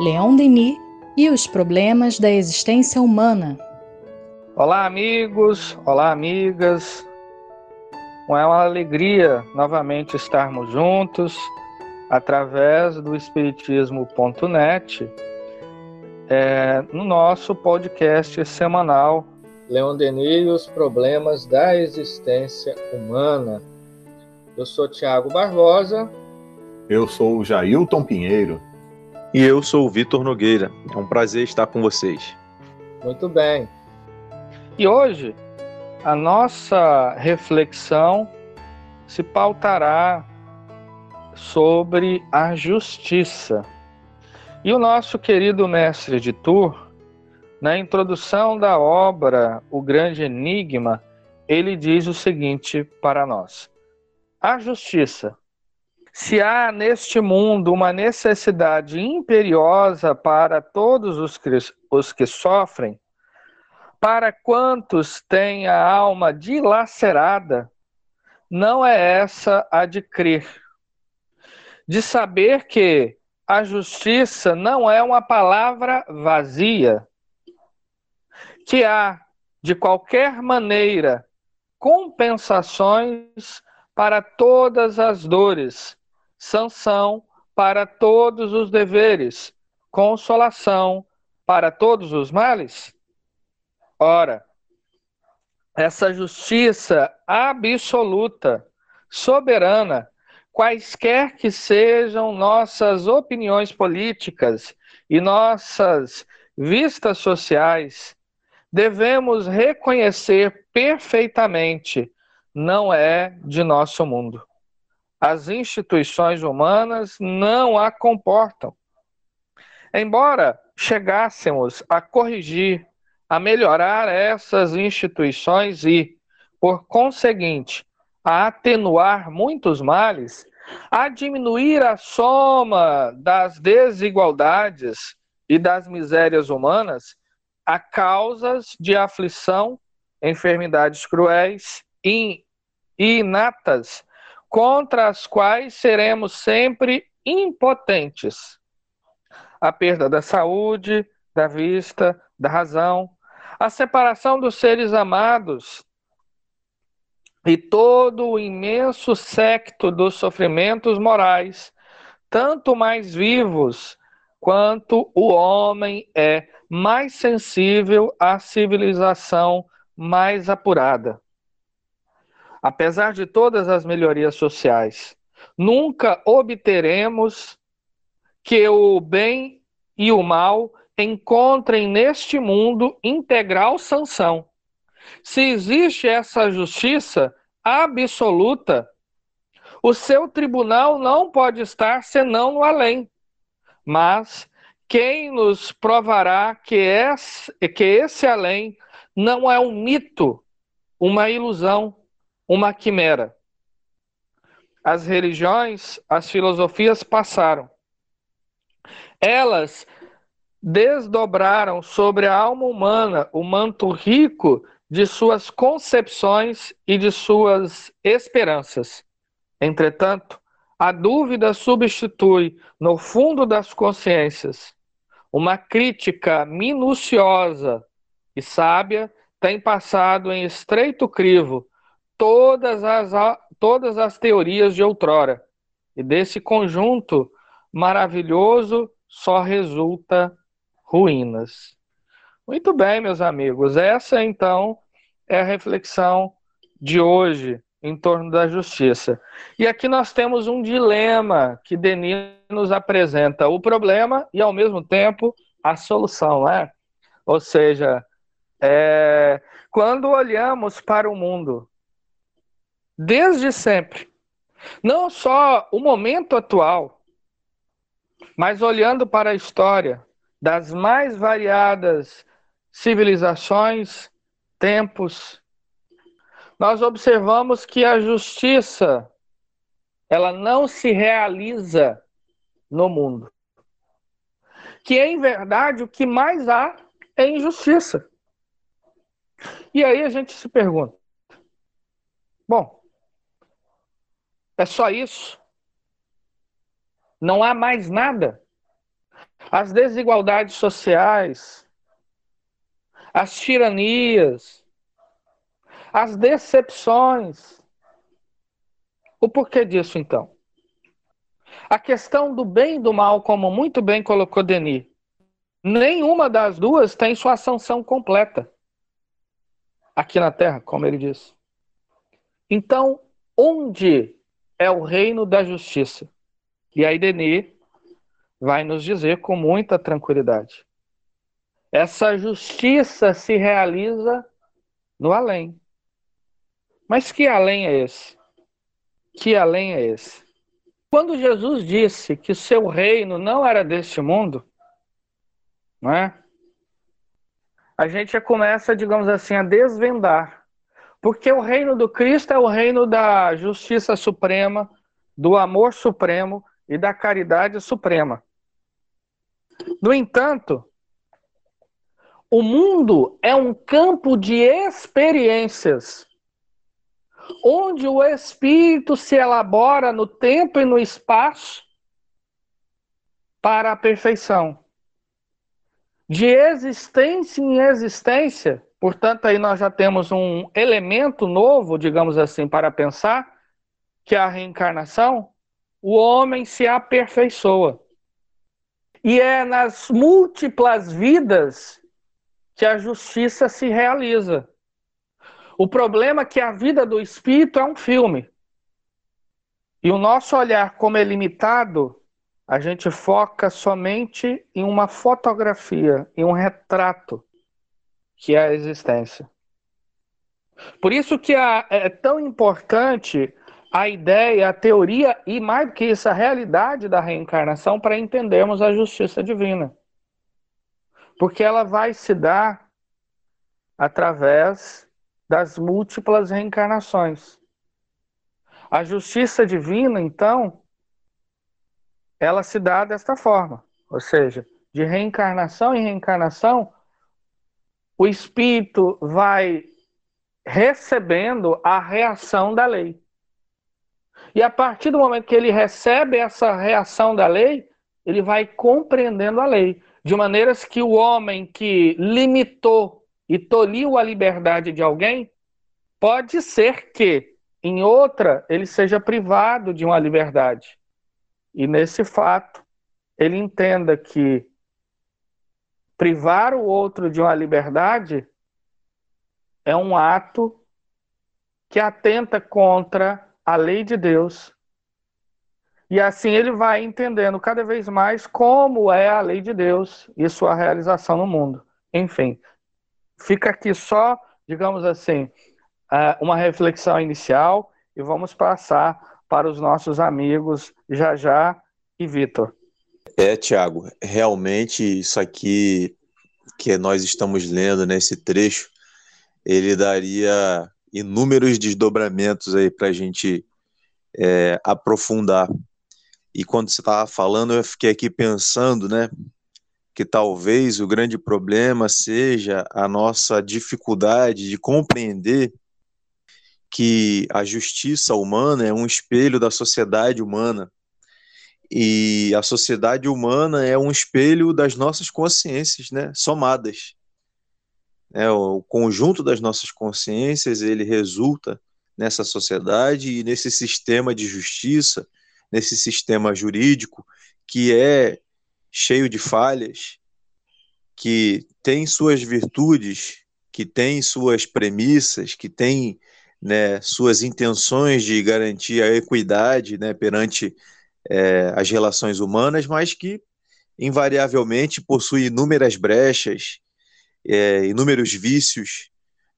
[0.00, 0.76] Leon Denis
[1.16, 3.56] e os problemas da existência humana.
[4.56, 7.06] Olá, amigos, olá, amigas.
[8.28, 11.38] É uma alegria novamente estarmos juntos
[12.10, 15.08] através do Espiritismo.net
[16.28, 19.24] é, no nosso podcast semanal
[19.68, 23.62] Leon Denis e os problemas da existência humana.
[24.56, 26.10] Eu sou Tiago Barbosa.
[26.88, 28.60] Eu sou o Jailton Pinheiro.
[29.34, 30.70] E eu sou o Vitor Nogueira.
[30.94, 32.36] É um prazer estar com vocês.
[33.02, 33.68] Muito bem.
[34.78, 35.34] E hoje
[36.04, 38.28] a nossa reflexão
[39.08, 40.24] se pautará
[41.34, 43.64] sobre a justiça.
[44.62, 46.92] E o nosso querido mestre de Tour,
[47.60, 51.02] na introdução da obra O Grande Enigma,
[51.48, 53.68] ele diz o seguinte para nós:
[54.40, 55.36] A justiça
[56.16, 61.50] se há neste mundo uma necessidade imperiosa para todos os que,
[61.90, 63.00] os que sofrem,
[63.98, 67.68] para quantos têm a alma dilacerada,
[68.48, 70.46] não é essa a de crer,
[71.86, 77.04] de saber que a justiça não é uma palavra vazia,
[78.64, 79.20] que há,
[79.60, 81.26] de qualquer maneira,
[81.76, 83.60] compensações
[83.96, 85.98] para todas as dores
[86.44, 89.52] sanção para todos os deveres,
[89.90, 91.04] consolação
[91.46, 92.94] para todos os males?
[93.98, 94.44] Ora,
[95.74, 98.66] essa justiça absoluta,
[99.08, 100.06] soberana,
[100.52, 104.74] quaisquer que sejam nossas opiniões políticas
[105.08, 108.14] e nossas vistas sociais,
[108.70, 112.12] devemos reconhecer perfeitamente,
[112.54, 114.46] não é de nosso mundo
[115.24, 118.76] as instituições humanas não a comportam.
[119.94, 122.86] Embora chegássemos a corrigir,
[123.26, 126.18] a melhorar essas instituições e,
[126.60, 127.86] por conseguinte,
[128.22, 130.44] a atenuar muitos males,
[130.90, 135.16] a diminuir a soma das desigualdades
[135.48, 137.16] e das misérias humanas,
[137.64, 139.80] a causas de aflição,
[140.22, 142.44] enfermidades cruéis e
[142.98, 144.04] inatas
[144.54, 148.56] contra as quais seremos sempre impotentes.
[149.60, 151.04] A perda da saúde,
[151.34, 153.10] da vista, da razão,
[153.58, 155.84] a separação dos seres amados
[157.44, 161.72] e todo o imenso secto dos sofrimentos morais,
[162.30, 163.98] tanto mais vivos
[164.38, 169.64] quanto o homem é mais sensível à civilização
[169.96, 171.20] mais apurada
[172.64, 175.14] apesar de todas as melhorias sociais,
[175.56, 177.58] nunca obteremos
[178.42, 179.60] que o bem
[179.98, 184.48] e o mal encontrem neste mundo integral sanção.
[185.22, 188.88] Se existe essa justiça absoluta,
[189.82, 193.10] o seu tribunal não pode estar senão no além.
[193.84, 194.48] Mas
[194.88, 198.74] quem nos provará que esse, que esse além
[199.14, 200.42] não é um mito,
[200.98, 201.94] uma ilusão,
[202.48, 203.34] uma quimera.
[204.82, 207.70] As religiões, as filosofias passaram.
[209.20, 209.86] Elas
[210.62, 219.04] desdobraram sobre a alma humana o manto rico de suas concepções e de suas esperanças.
[219.60, 220.40] Entretanto,
[220.78, 224.74] a dúvida substitui, no fundo das consciências,
[225.32, 227.84] uma crítica minuciosa
[228.36, 231.66] e sábia tem passado em estreito crivo
[232.16, 233.12] todas as,
[233.58, 235.42] todas as teorias de outrora.
[235.96, 237.30] E desse conjunto
[237.72, 240.32] maravilhoso só resulta
[240.82, 241.76] ruínas.
[242.46, 243.76] Muito bem, meus amigos.
[243.76, 244.78] Essa então
[245.28, 246.32] é a reflexão
[246.80, 249.20] de hoje em torno da justiça.
[249.58, 254.82] E aqui nós temos um dilema que Denis nos apresenta: o problema e, ao mesmo
[254.82, 256.70] tempo, a solução, né?
[257.26, 258.04] Ou seja,
[258.60, 259.40] é,
[259.70, 261.68] quando olhamos para o mundo
[262.96, 264.12] desde sempre.
[264.82, 267.02] Não só o momento atual,
[268.36, 270.04] mas olhando para a história
[270.40, 272.24] das mais variadas
[272.72, 274.10] civilizações,
[274.58, 275.42] tempos,
[276.58, 279.10] nós observamos que a justiça
[280.08, 282.02] ela não se realiza
[282.70, 283.32] no mundo.
[284.84, 286.76] Que em verdade o que mais há
[287.16, 288.08] é injustiça.
[289.72, 290.96] E aí a gente se pergunta:
[292.48, 292.83] bom,
[294.56, 295.40] é só isso.
[297.20, 298.40] Não há mais nada.
[299.50, 301.68] as desigualdades sociais,
[303.12, 304.64] as tiranias,
[305.92, 307.62] as decepções.
[309.20, 310.34] O porquê disso, então?
[311.68, 314.84] A questão do bem e do mal, como muito bem colocou Denis,
[315.62, 318.50] nenhuma das duas tem sua sanção completa
[319.94, 321.32] aqui na Terra, como ele disse.
[322.50, 323.00] Então,
[323.36, 324.14] onde
[324.58, 326.08] é o reino da justiça?
[326.74, 327.46] E aí Denis
[328.40, 330.64] vai nos dizer com muita tranquilidade.
[331.72, 334.24] Essa justiça se realiza
[334.98, 335.58] no além.
[336.88, 338.16] Mas que além é esse?
[339.14, 340.24] Que além é esse?
[340.90, 344.44] Quando Jesus disse que seu reino não era deste mundo,
[345.80, 346.16] não é?
[347.76, 350.43] A gente já começa, digamos assim, a desvendar.
[351.04, 354.70] Porque o reino do Cristo é o reino da justiça suprema,
[355.14, 358.22] do amor supremo e da caridade suprema.
[359.82, 360.64] No entanto,
[362.30, 366.08] o mundo é um campo de experiências,
[367.44, 371.62] onde o espírito se elabora no tempo e no espaço
[373.42, 374.58] para a perfeição.
[376.08, 382.70] De existência em existência, portanto, aí nós já temos um elemento novo, digamos assim, para
[382.70, 383.34] pensar,
[384.04, 385.30] que é a reencarnação,
[385.80, 387.80] o homem se aperfeiçoa.
[389.02, 391.80] E é nas múltiplas vidas
[392.54, 394.46] que a justiça se realiza.
[395.56, 398.28] O problema é que a vida do espírito é um filme.
[399.82, 401.98] E o nosso olhar, como é limitado,
[402.46, 407.24] a gente foca somente em uma fotografia, em um retrato,
[408.16, 409.28] que é a existência.
[410.80, 413.34] Por isso que é tão importante
[413.72, 418.62] a ideia, a teoria e, mais do que isso, a realidade da reencarnação para entendermos
[418.62, 419.76] a justiça divina.
[421.18, 422.68] Porque ela vai se dar
[423.76, 424.88] através
[425.28, 427.38] das múltiplas reencarnações.
[428.70, 430.62] A justiça divina, então,
[432.18, 436.72] ela se dá desta forma, ou seja, de reencarnação em reencarnação,
[437.96, 439.64] o espírito vai
[440.46, 443.00] recebendo a reação da lei.
[444.34, 447.68] E a partir do momento que ele recebe essa reação da lei,
[448.04, 449.82] ele vai compreendendo a lei.
[450.04, 455.30] De maneiras que o homem que limitou e tolhiu a liberdade de alguém,
[455.98, 460.78] pode ser que em outra ele seja privado de uma liberdade.
[461.54, 462.62] E nesse fato,
[463.16, 464.44] ele entenda que
[465.96, 468.26] privar o outro de uma liberdade
[469.64, 470.60] é um ato
[471.68, 474.54] que atenta contra a lei de Deus.
[475.90, 480.28] E assim ele vai entendendo cada vez mais como é a lei de Deus e
[480.28, 481.64] sua realização no mundo.
[481.92, 482.40] Enfim,
[483.20, 484.18] fica aqui só,
[484.48, 485.30] digamos assim,
[485.92, 488.98] é, uma reflexão inicial e vamos passar
[489.28, 491.60] para os nossos amigos Jajá
[491.98, 492.54] e Vitor.
[493.16, 495.96] É, Tiago, realmente isso aqui
[496.58, 498.68] que nós estamos lendo nesse trecho,
[499.44, 503.44] ele daria inúmeros desdobramentos aí para a gente
[504.16, 505.48] é, aprofundar.
[506.34, 509.08] E quando você estava falando, eu fiquei aqui pensando, né,
[509.94, 515.52] que talvez o grande problema seja a nossa dificuldade de compreender
[516.68, 520.70] que a justiça humana é um espelho da sociedade humana.
[521.70, 526.94] E a sociedade humana é um espelho das nossas consciências, né, somadas.
[528.12, 531.60] É, o conjunto das nossas consciências ele resulta
[531.96, 535.06] nessa sociedade e nesse sistema de justiça,
[535.50, 537.04] nesse sistema jurídico
[537.46, 538.20] que é
[538.70, 539.98] cheio de falhas,
[540.96, 543.18] que tem suas virtudes,
[543.52, 545.98] que tem suas premissas, que tem
[546.40, 550.54] né, suas intenções de garantir a equidade né, perante
[551.10, 553.20] é, as relações humanas, mas que
[553.78, 556.58] invariavelmente possui inúmeras brechas,
[557.26, 558.90] é, inúmeros vícios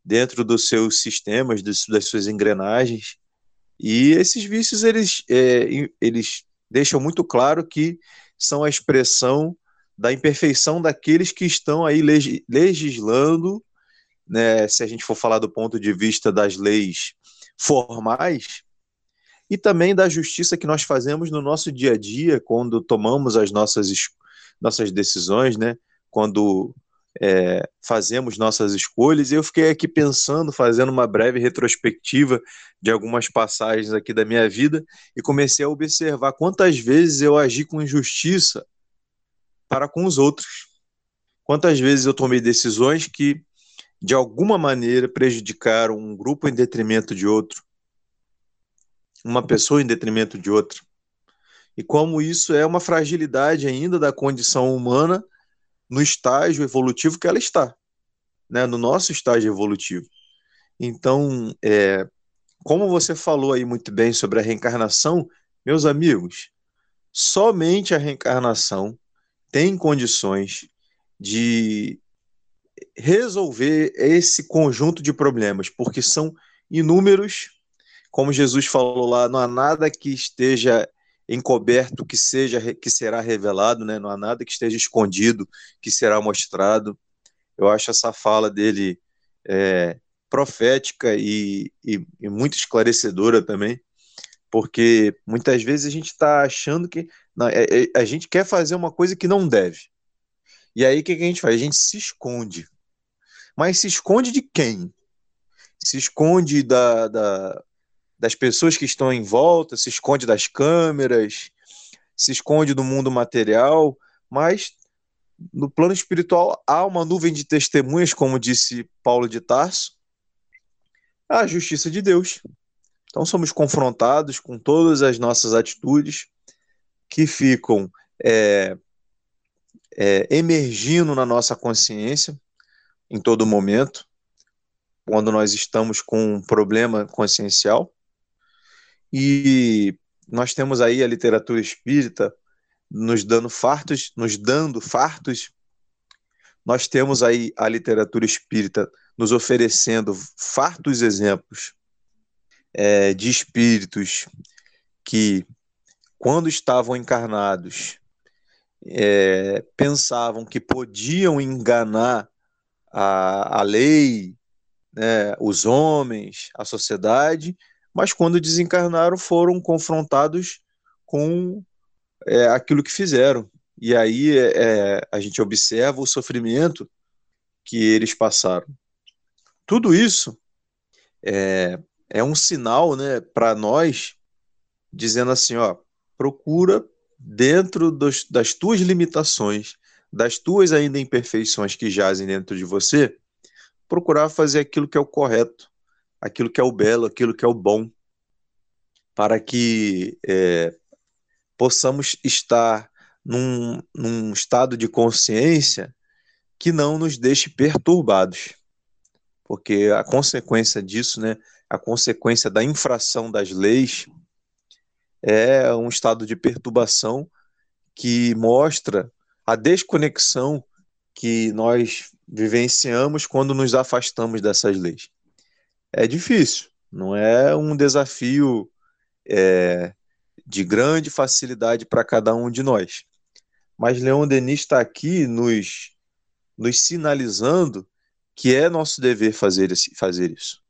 [0.05, 3.17] dentro dos seus sistemas, das suas engrenagens.
[3.79, 7.99] E esses vícios eles, é, eles deixam muito claro que
[8.39, 9.57] são a expressão
[9.99, 12.03] da imperfeição daqueles que estão aí
[12.49, 13.65] legislando,
[14.29, 17.15] né, se a gente for falar do ponto de vista das leis
[17.59, 18.63] formais,
[19.49, 23.51] e também da justiça que nós fazemos no nosso dia a dia, quando tomamos as
[23.53, 23.89] nossas,
[24.61, 25.77] nossas decisões, né,
[26.11, 26.75] quando
[27.21, 29.33] é, fazemos nossas escolhas.
[29.33, 32.41] Eu fiquei aqui pensando, fazendo uma breve retrospectiva
[32.81, 34.85] de algumas passagens aqui da minha vida
[35.17, 38.67] e comecei a observar quantas vezes eu agi com injustiça
[39.69, 40.69] para com os outros.
[41.45, 43.41] Quantas vezes eu tomei decisões que,
[44.03, 47.63] de alguma maneira, prejudicaram um grupo em detrimento de outro,
[49.27, 50.81] uma pessoa em detrimento de outra.
[51.77, 55.23] E como isso é uma fragilidade ainda da condição humana
[55.91, 57.75] no estágio evolutivo que ela está,
[58.49, 58.67] né?
[58.67, 60.07] no nosso estágio evolutivo.
[60.79, 62.07] Então, é,
[62.65, 65.29] como você falou aí muito bem sobre a reencarnação,
[65.65, 66.51] meus amigos,
[67.13, 68.99] somente a reencarnação
[69.51, 70.69] tem condições
[71.19, 71.99] de
[72.97, 76.35] resolver esse conjunto de problemas, porque são
[76.71, 77.56] inúmeros,
[78.17, 80.89] como Jesus falou lá, não há nada que esteja
[81.29, 83.99] encoberto que seja que será revelado, né?
[83.99, 85.47] Não há nada que esteja escondido
[85.83, 86.99] que será mostrado.
[87.59, 88.99] Eu acho essa fala dele
[89.47, 93.79] é, profética e, e, e, muito esclarecedora também,
[94.51, 97.07] porque muitas vezes a gente está achando que
[97.37, 99.91] não, é, é, a gente quer fazer uma coisa que não deve.
[100.75, 101.55] E aí o que, que a gente faz?
[101.55, 102.67] A gente se esconde.
[103.55, 104.91] Mas se esconde de quem?
[105.85, 107.63] Se esconde da, da,
[108.19, 111.51] das pessoas que estão em volta, se esconde das câmeras,
[112.17, 113.97] se esconde do mundo material,
[114.31, 114.73] mas
[115.53, 119.97] no plano espiritual há uma nuvem de testemunhas, como disse Paulo de Tarso,
[121.29, 122.41] a justiça de Deus.
[123.11, 126.29] Então somos confrontados com todas as nossas atitudes
[127.09, 127.91] que ficam
[128.23, 128.77] é,
[129.97, 132.39] é, emergindo na nossa consciência
[133.09, 134.07] em todo momento,
[135.07, 137.93] quando nós estamos com um problema consciencial.
[139.13, 139.99] E
[140.29, 142.35] nós temos aí a literatura espírita
[142.91, 145.51] nos dando fartos, nos dando fartos.
[146.65, 151.75] Nós temos aí a literatura espírita nos oferecendo fartos exemplos
[152.75, 154.27] é, de espíritos
[155.05, 155.47] que,
[156.19, 157.99] quando estavam encarnados,
[158.85, 162.29] é, pensavam que podiam enganar
[162.93, 164.37] a, a lei,
[164.93, 167.57] né, os homens, a sociedade,
[167.97, 170.61] mas quando desencarnaram foram confrontados
[171.07, 171.65] com
[172.27, 173.51] é, aquilo que fizeram.
[173.81, 176.87] E aí é, é, a gente observa o sofrimento
[177.65, 178.67] que eles passaram.
[179.65, 180.39] Tudo isso
[181.25, 181.79] é,
[182.11, 184.15] é um sinal né, para nós,
[184.93, 185.79] dizendo assim: ó,
[186.19, 186.85] procura
[187.19, 189.77] dentro dos, das tuas limitações,
[190.13, 193.17] das tuas ainda imperfeições que jazem dentro de você,
[193.89, 195.71] procurar fazer aquilo que é o correto,
[196.27, 197.91] aquilo que é o belo, aquilo que é o bom,
[199.15, 200.77] para que é,
[201.57, 202.91] possamos estar
[203.25, 205.95] num, num estado de consciência
[206.59, 208.55] que não nos deixe perturbados.
[209.45, 211.37] Porque a consequência disso, né,
[211.69, 214.07] a consequência da infração das leis,
[215.23, 217.29] é um estado de perturbação
[217.95, 219.11] que mostra
[219.47, 220.63] a desconexão
[221.15, 225.09] que nós vivenciamos quando nos afastamos dessas leis.
[225.99, 228.71] É difícil, não é um desafio
[229.27, 229.95] é,
[230.47, 233.05] de grande facilidade para cada um de nós.
[233.79, 235.97] Mas Leon Denis está aqui nos,
[236.55, 237.89] nos sinalizando
[238.35, 240.63] que é nosso dever fazer, esse, fazer isso.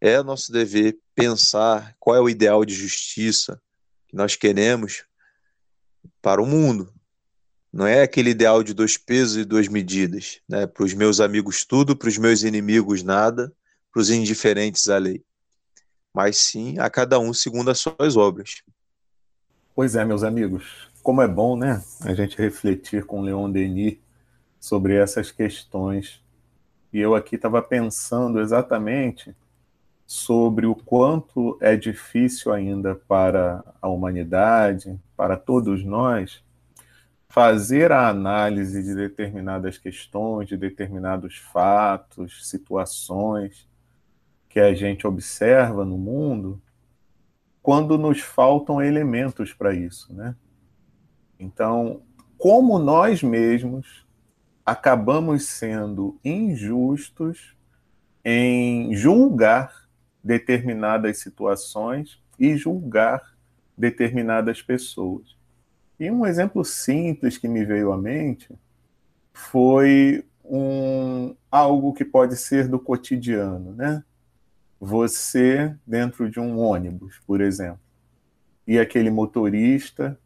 [0.00, 3.60] É nosso dever pensar qual é o ideal de justiça
[4.08, 5.04] que nós queremos
[6.22, 6.90] para o mundo.
[7.70, 10.66] Não é aquele ideal de dois pesos e duas medidas, né?
[10.66, 13.54] Para os meus amigos tudo, para os meus inimigos nada,
[13.96, 15.24] para os indiferentes a lei.
[16.14, 18.62] Mas sim a cada um segundo as suas obras.
[19.74, 23.96] Pois é, meus amigos, como é bom, né, a gente refletir com Leon Denis
[24.60, 26.22] sobre essas questões.
[26.92, 29.34] E eu aqui estava pensando exatamente
[30.06, 36.44] sobre o quanto é difícil ainda para a humanidade, para todos nós,
[37.30, 43.66] fazer a análise de determinadas questões, de determinados fatos, situações
[44.56, 46.62] que a gente observa no mundo,
[47.60, 50.34] quando nos faltam elementos para isso, né?
[51.38, 52.00] Então,
[52.38, 54.06] como nós mesmos
[54.64, 57.54] acabamos sendo injustos
[58.24, 59.90] em julgar
[60.24, 63.36] determinadas situações e julgar
[63.76, 65.36] determinadas pessoas.
[66.00, 68.48] E um exemplo simples que me veio à mente
[69.34, 74.02] foi um algo que pode ser do cotidiano, né?
[74.80, 77.80] Você dentro de um ônibus, por exemplo,
[78.66, 80.18] e aquele motorista,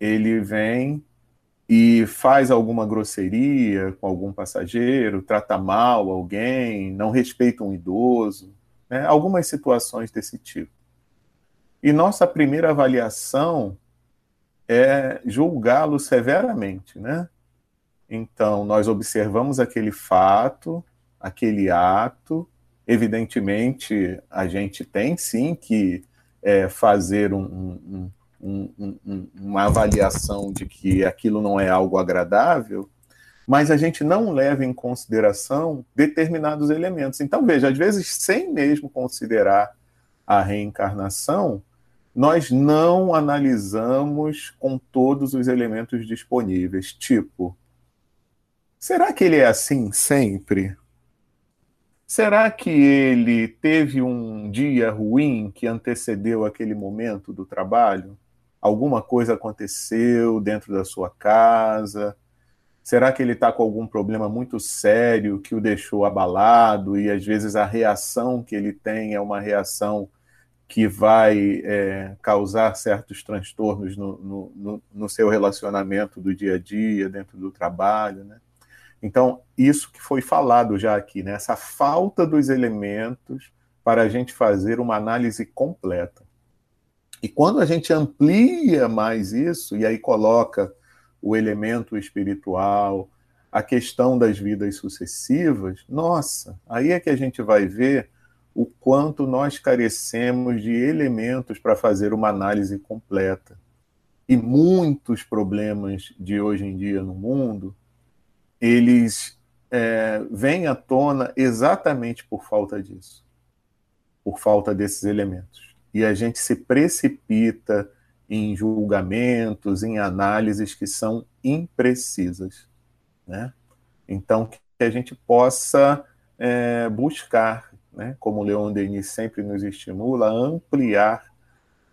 [0.00, 1.02] ele vem
[1.68, 8.54] e faz alguma grosseria com algum passageiro, trata mal alguém, não respeita um idoso,
[8.90, 9.06] né?
[9.06, 10.72] algumas situações desse tipo.
[11.82, 13.76] E nossa primeira avaliação
[14.68, 17.28] é julgá-lo severamente, né?
[18.08, 20.84] Então, nós observamos aquele fato,
[21.18, 22.48] aquele ato.
[22.86, 26.04] Evidentemente, a gente tem sim que
[26.42, 28.10] é, fazer um,
[28.40, 32.88] um, um, uma avaliação de que aquilo não é algo agradável,
[33.46, 37.20] mas a gente não leva em consideração determinados elementos.
[37.20, 39.72] Então, veja, às vezes, sem mesmo considerar
[40.26, 41.62] a reencarnação,
[42.14, 46.92] nós não analisamos com todos os elementos disponíveis.
[46.92, 47.56] Tipo,
[48.78, 50.76] será que ele é assim sempre?
[52.06, 58.18] Será que ele teve um dia ruim que antecedeu aquele momento do trabalho?
[58.60, 62.16] Alguma coisa aconteceu dentro da sua casa?
[62.82, 67.24] Será que ele está com algum problema muito sério que o deixou abalado e às
[67.24, 70.08] vezes a reação que ele tem é uma reação
[70.68, 77.08] que vai é, causar certos transtornos no, no, no, seu relacionamento do dia a dia,
[77.08, 78.38] dentro do trabalho, né?
[79.04, 81.32] Então, isso que foi falado já aqui, né?
[81.32, 83.52] essa falta dos elementos
[83.84, 86.24] para a gente fazer uma análise completa.
[87.22, 90.72] E quando a gente amplia mais isso, e aí coloca
[91.20, 93.10] o elemento espiritual,
[93.52, 98.08] a questão das vidas sucessivas, nossa, aí é que a gente vai ver
[98.54, 103.58] o quanto nós carecemos de elementos para fazer uma análise completa.
[104.26, 107.76] E muitos problemas de hoje em dia no mundo,
[108.64, 109.38] eles
[109.70, 113.22] é, vêm à tona exatamente por falta disso,
[114.24, 115.76] por falta desses elementos.
[115.92, 117.90] E a gente se precipita
[118.26, 122.66] em julgamentos, em análises que são imprecisas.
[123.26, 123.52] Né?
[124.08, 126.02] Então, que a gente possa
[126.38, 131.22] é, buscar, né, como o Leon Denis sempre nos estimula, ampliar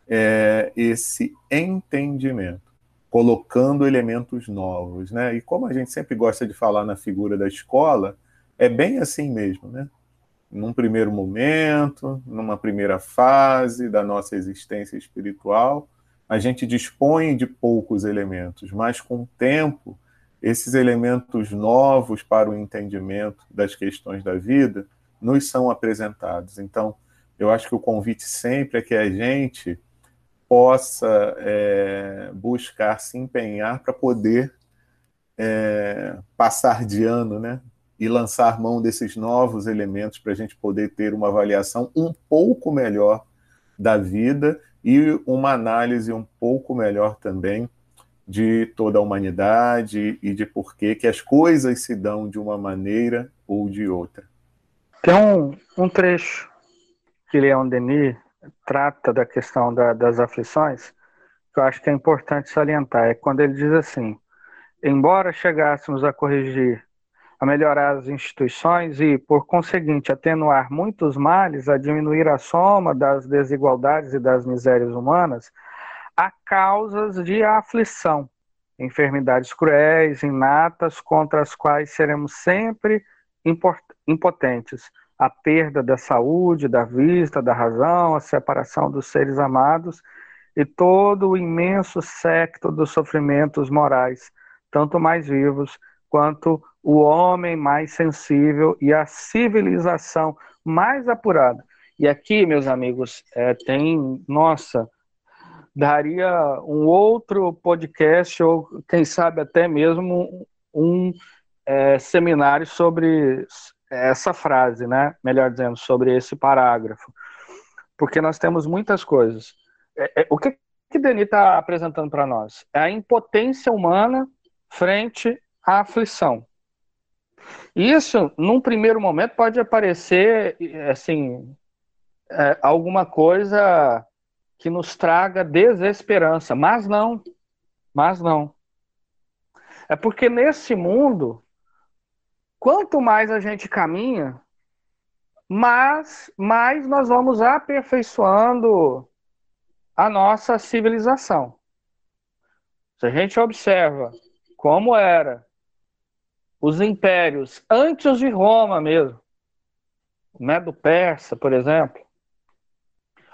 [0.08, 2.71] é, esse entendimento,
[3.12, 5.12] colocando elementos novos.
[5.12, 5.36] Né?
[5.36, 8.18] E como a gente sempre gosta de falar na figura da escola,
[8.58, 9.70] é bem assim mesmo.
[9.70, 9.88] Né?
[10.50, 15.90] Num primeiro momento, numa primeira fase da nossa existência espiritual,
[16.28, 20.00] a gente dispõe de poucos elementos, mas com o tempo,
[20.42, 24.88] esses elementos novos para o entendimento das questões da vida
[25.22, 26.58] nos são apresentados.
[26.58, 26.96] Então,
[27.38, 29.78] eu acho que o convite sempre é que a gente
[30.52, 34.54] possa é, buscar se empenhar para poder
[35.38, 37.62] é, passar de ano, né?
[37.98, 42.70] E lançar mão desses novos elementos para a gente poder ter uma avaliação um pouco
[42.70, 43.24] melhor
[43.80, 47.70] da vida e uma análise um pouco melhor também
[48.28, 53.32] de toda a humanidade e de por que as coisas se dão de uma maneira
[53.48, 54.26] ou de outra.
[55.02, 56.52] Tem um, um trecho
[57.30, 58.18] que Leon Denis
[58.66, 60.94] trata da questão da, das aflições
[61.54, 63.10] que eu acho que é importante salientar.
[63.10, 64.20] É quando ele diz assim:
[64.84, 66.84] embora chegássemos a corrigir
[67.42, 73.26] a melhorar as instituições e, por conseguinte, atenuar muitos males, a diminuir a soma das
[73.26, 75.52] desigualdades e das misérias humanas,
[76.16, 78.30] há causas de aflição,
[78.78, 83.04] enfermidades cruéis, inatas, contra as quais seremos sempre
[84.06, 84.92] impotentes.
[85.22, 90.02] A perda da saúde, da vista, da razão, a separação dos seres amados
[90.58, 94.32] e todo o imenso secto dos sofrimentos morais,
[94.72, 95.78] tanto mais vivos
[96.10, 101.64] quanto o homem mais sensível e a civilização mais apurada.
[102.00, 104.90] E aqui, meus amigos, é, tem, nossa,
[105.76, 111.14] daria um outro podcast, ou quem sabe até mesmo um
[111.64, 113.46] é, seminário sobre
[113.92, 115.16] essa frase, né?
[115.24, 117.14] Melhor dizendo, sobre esse parágrafo.
[117.98, 119.54] Porque nós temos muitas coisas.
[119.98, 120.58] É, é, o que,
[120.90, 122.66] que Denis está apresentando para nós?
[122.74, 124.28] É a impotência humana
[124.70, 126.46] frente a aflição.
[127.76, 130.58] Isso, num primeiro momento, pode aparecer
[130.90, 131.56] assim
[132.30, 134.06] é, alguma coisa
[134.58, 137.22] que nos traga desesperança, mas não,
[137.94, 138.54] mas não.
[139.90, 141.44] É porque nesse mundo,
[142.62, 144.40] quanto mais a gente caminha,
[145.50, 149.10] mais, mais nós vamos aperfeiçoando
[149.98, 151.56] a nossa civilização.
[153.00, 154.12] Se a gente observa
[154.56, 155.44] como era
[156.62, 159.20] os impérios antes de Roma mesmo,
[160.32, 162.00] o Medo-Persa, por exemplo,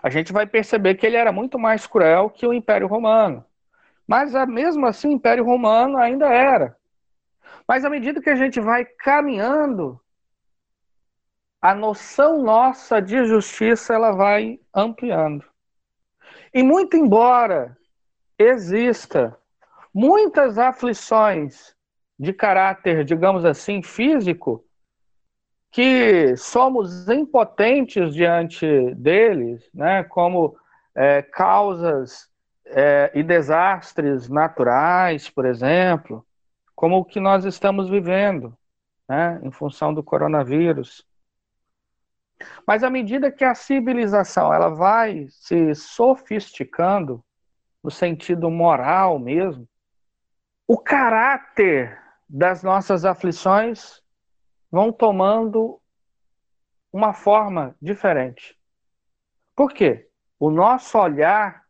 [0.02, 3.44] a gente vai perceber que ele era muito mais cruel que o Império Romano.
[4.08, 6.78] Mas mesmo assim, o Império Romano ainda era.
[7.67, 9.99] Mas à medida que a gente vai caminhando,
[11.62, 15.43] a noção nossa de justiça ela vai ampliando.
[16.53, 17.77] E muito embora
[18.38, 19.38] exista
[19.93, 21.75] muitas aflições
[22.19, 24.63] de caráter, digamos assim, físico,
[25.71, 30.58] que somos impotentes diante deles, né, como
[30.95, 32.30] é, causas
[32.65, 36.25] é, e desastres naturais, por exemplo,
[36.78, 38.56] como o que nós estamos vivendo,
[39.10, 41.04] né, em função do coronavírus.
[42.68, 47.26] Mas à medida que a civilização ela vai se sofisticando,
[47.84, 49.68] no sentido moral mesmo,
[50.68, 54.04] o caráter das nossas aflições
[54.72, 55.82] vão tomando
[56.94, 58.56] uma forma diferente.
[59.56, 60.12] Por quê?
[60.40, 61.63] O nosso olhar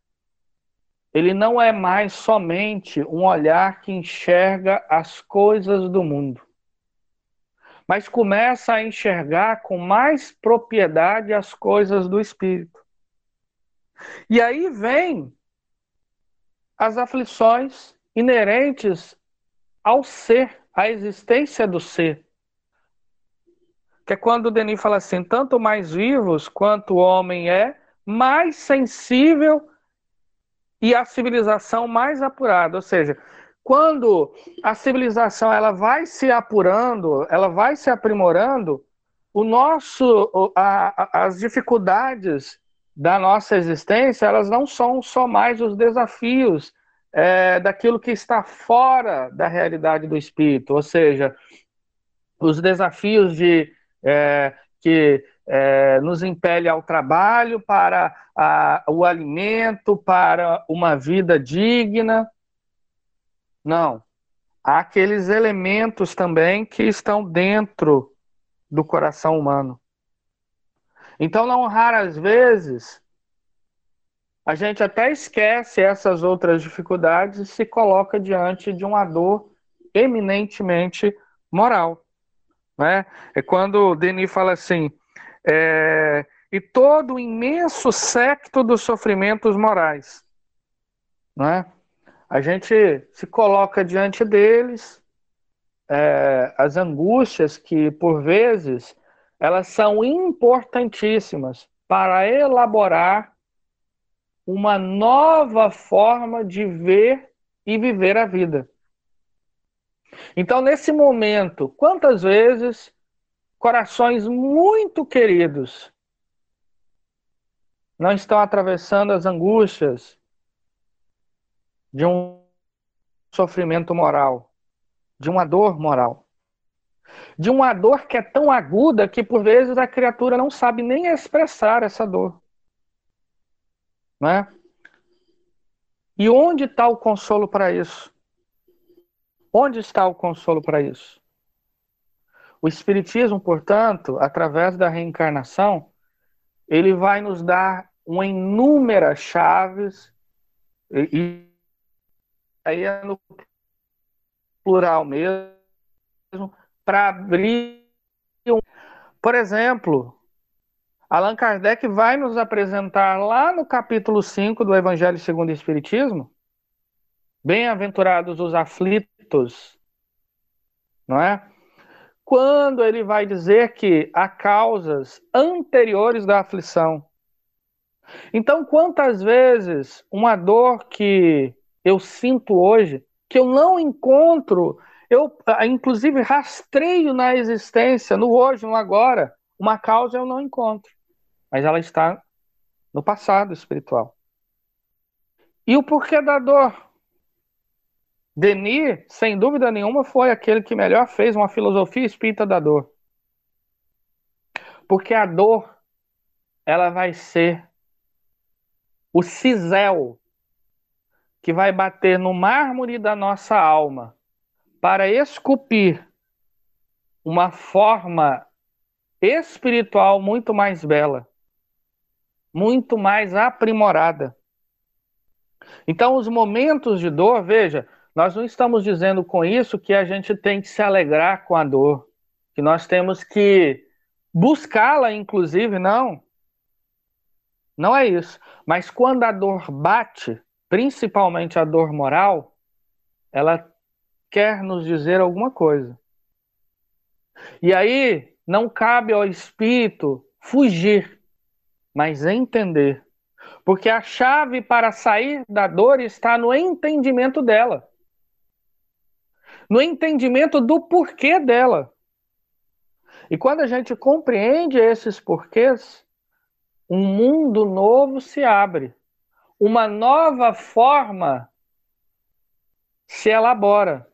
[1.17, 6.39] ele não é mais somente um olhar que enxerga as coisas do mundo,
[7.87, 12.79] mas começa a enxergar com mais propriedade as coisas do espírito.
[14.29, 15.33] E aí vem
[16.77, 19.17] as aflições inerentes
[19.83, 22.23] ao ser, à existência do ser.
[24.05, 27.75] Que é quando Denis fala assim: tanto mais vivos quanto o homem é,
[28.05, 29.67] mais sensível
[30.81, 32.77] e a civilização mais apurada.
[32.77, 33.17] Ou seja,
[33.63, 38.83] quando a civilização ela vai se apurando, ela vai se aprimorando,
[39.33, 42.59] o nosso, a, as dificuldades
[42.95, 46.73] da nossa existência, elas não são só mais os desafios
[47.13, 51.35] é, daquilo que está fora da realidade do espírito, ou seja,
[52.39, 53.71] os desafios de
[54.03, 62.29] é, que é, nos impele ao trabalho, para a, o alimento, para uma vida digna.
[63.63, 64.03] Não.
[64.63, 68.13] Há aqueles elementos também que estão dentro
[68.69, 69.79] do coração humano.
[71.17, 73.01] Então, não raras vezes,
[74.45, 79.49] a gente até esquece essas outras dificuldades e se coloca diante de uma dor
[79.93, 81.15] eminentemente
[81.51, 82.05] moral.
[82.77, 83.05] Né?
[83.33, 84.91] É quando o Denis fala assim,
[85.49, 90.23] é, e todo o imenso secto dos sofrimentos morais.
[91.35, 91.65] Né?
[92.29, 95.01] A gente se coloca diante deles,
[95.89, 98.93] é, as angústias que, por vezes,
[99.39, 103.31] elas são importantíssimas para elaborar
[104.45, 107.29] uma nova forma de ver
[107.65, 108.69] e viver a vida.
[110.35, 112.91] Então, nesse momento, quantas vezes
[113.57, 115.91] corações muito queridos
[117.97, 120.17] não estão atravessando as angústias
[121.91, 122.43] de um
[123.33, 124.51] sofrimento moral,
[125.19, 126.27] de uma dor moral?
[127.37, 131.07] de uma dor que é tão aguda que por vezes a criatura não sabe nem
[131.07, 132.41] expressar essa dor.
[134.19, 134.47] Né?
[136.17, 138.13] E onde está o consolo para isso?
[139.53, 141.16] Onde está o consolo para isso?
[142.61, 145.91] O Espiritismo, portanto, através da reencarnação,
[146.67, 150.13] ele vai nos dar uma inúmeras chaves,
[150.89, 151.47] e, e
[152.63, 153.19] aí é no
[154.63, 157.85] plural mesmo, para abrir.
[158.47, 158.59] Um...
[159.21, 160.17] Por exemplo,
[161.09, 166.31] Allan Kardec vai nos apresentar lá no capítulo 5 do Evangelho segundo o Espiritismo,
[167.43, 169.77] bem-aventurados os aflitos,
[171.07, 171.45] não é?
[172.27, 177.01] Quando ele vai dizer que há causas anteriores da aflição.
[178.33, 184.77] Então, quantas vezes uma dor que eu sinto hoje, que eu não encontro
[185.09, 189.33] eu, ah, inclusive, rastreio na existência, no hoje, no agora.
[189.57, 190.91] Uma causa eu não encontro,
[191.49, 192.21] mas ela está
[192.93, 194.17] no passado espiritual.
[195.65, 196.86] E o porquê da dor?
[198.37, 202.87] Denis, sem dúvida nenhuma, foi aquele que melhor fez uma filosofia espírita da dor.
[204.87, 205.75] Porque a dor,
[206.63, 207.67] ela vai ser
[209.11, 210.19] o cisel
[211.41, 214.15] que vai bater no mármore da nossa alma
[214.79, 216.07] para esculpir
[217.25, 218.45] uma forma
[219.19, 221.27] espiritual muito mais bela,
[222.53, 224.37] muito mais aprimorada.
[225.87, 230.35] Então, os momentos de dor, veja, nós não estamos dizendo com isso que a gente
[230.35, 232.09] tem que se alegrar com a dor,
[232.55, 233.85] que nós temos que
[234.33, 236.23] buscá-la, inclusive, não.
[237.77, 238.39] Não é isso.
[238.65, 242.57] Mas quando a dor bate, principalmente a dor moral,
[243.31, 243.71] ela
[244.31, 245.95] quer nos dizer alguma coisa.
[247.61, 251.21] E aí não cabe ao espírito fugir,
[251.93, 253.05] mas entender.
[253.63, 257.87] Porque a chave para sair da dor está no entendimento dela.
[259.69, 261.93] No entendimento do porquê dela.
[263.29, 266.05] E quando a gente compreende esses porquês,
[266.89, 268.93] um mundo novo se abre,
[269.59, 271.49] uma nova forma
[273.05, 274.07] se elabora.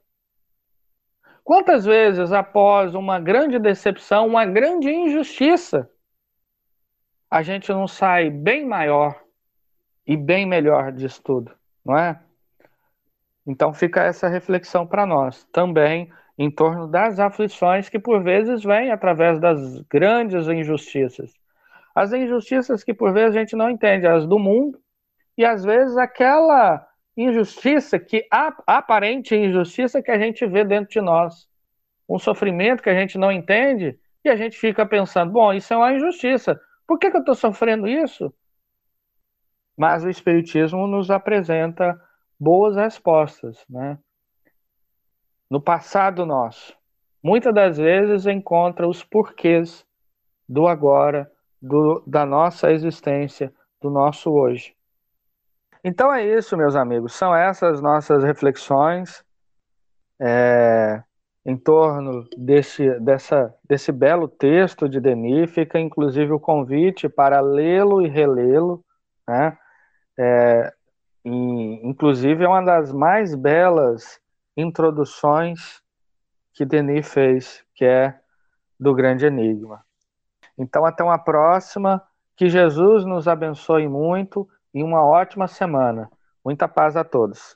[1.44, 5.89] Quantas vezes, após uma grande decepção, uma grande injustiça,
[7.30, 9.22] a gente não sai bem maior
[10.08, 11.52] e bem melhor disso tudo,
[11.84, 12.22] não é?
[13.46, 18.92] Então fica essa reflexão para nós também em torno das aflições que por vezes vêm
[18.92, 21.34] através das grandes injustiças.
[21.94, 24.80] As injustiças que por vezes a gente não entende, as do mundo,
[25.38, 31.02] e às vezes aquela injustiça que a aparente injustiça que a gente vê dentro de
[31.02, 31.48] nós.
[32.10, 35.78] Um sofrimento que a gente não entende e a gente fica pensando, bom, isso é
[35.78, 36.60] uma injustiça.
[36.88, 38.34] Por que, que eu estou sofrendo isso?
[39.78, 42.00] Mas o Espiritismo nos apresenta
[42.39, 43.98] boas respostas, né?
[45.50, 46.76] No passado nosso,
[47.22, 49.86] muitas das vezes encontra os porquês
[50.48, 54.76] do agora, do, da nossa existência, do nosso hoje.
[55.84, 57.13] Então é isso, meus amigos.
[57.13, 59.24] São essas nossas reflexões
[60.19, 61.04] é,
[61.46, 65.52] em torno desse, dessa, desse belo texto de Denis.
[65.52, 68.84] Fica inclusive o convite para lê-lo e relê-lo.
[69.28, 69.58] Né?
[70.17, 70.74] É,
[71.26, 74.20] e, inclusive é uma das mais belas
[74.56, 75.82] introduções
[76.54, 78.20] que Denis fez, que é
[78.80, 79.84] do Grande Enigma.
[80.58, 82.02] Então, até uma próxima.
[82.36, 86.10] Que Jesus nos abençoe muito e uma ótima semana.
[86.44, 87.56] Muita paz a todos.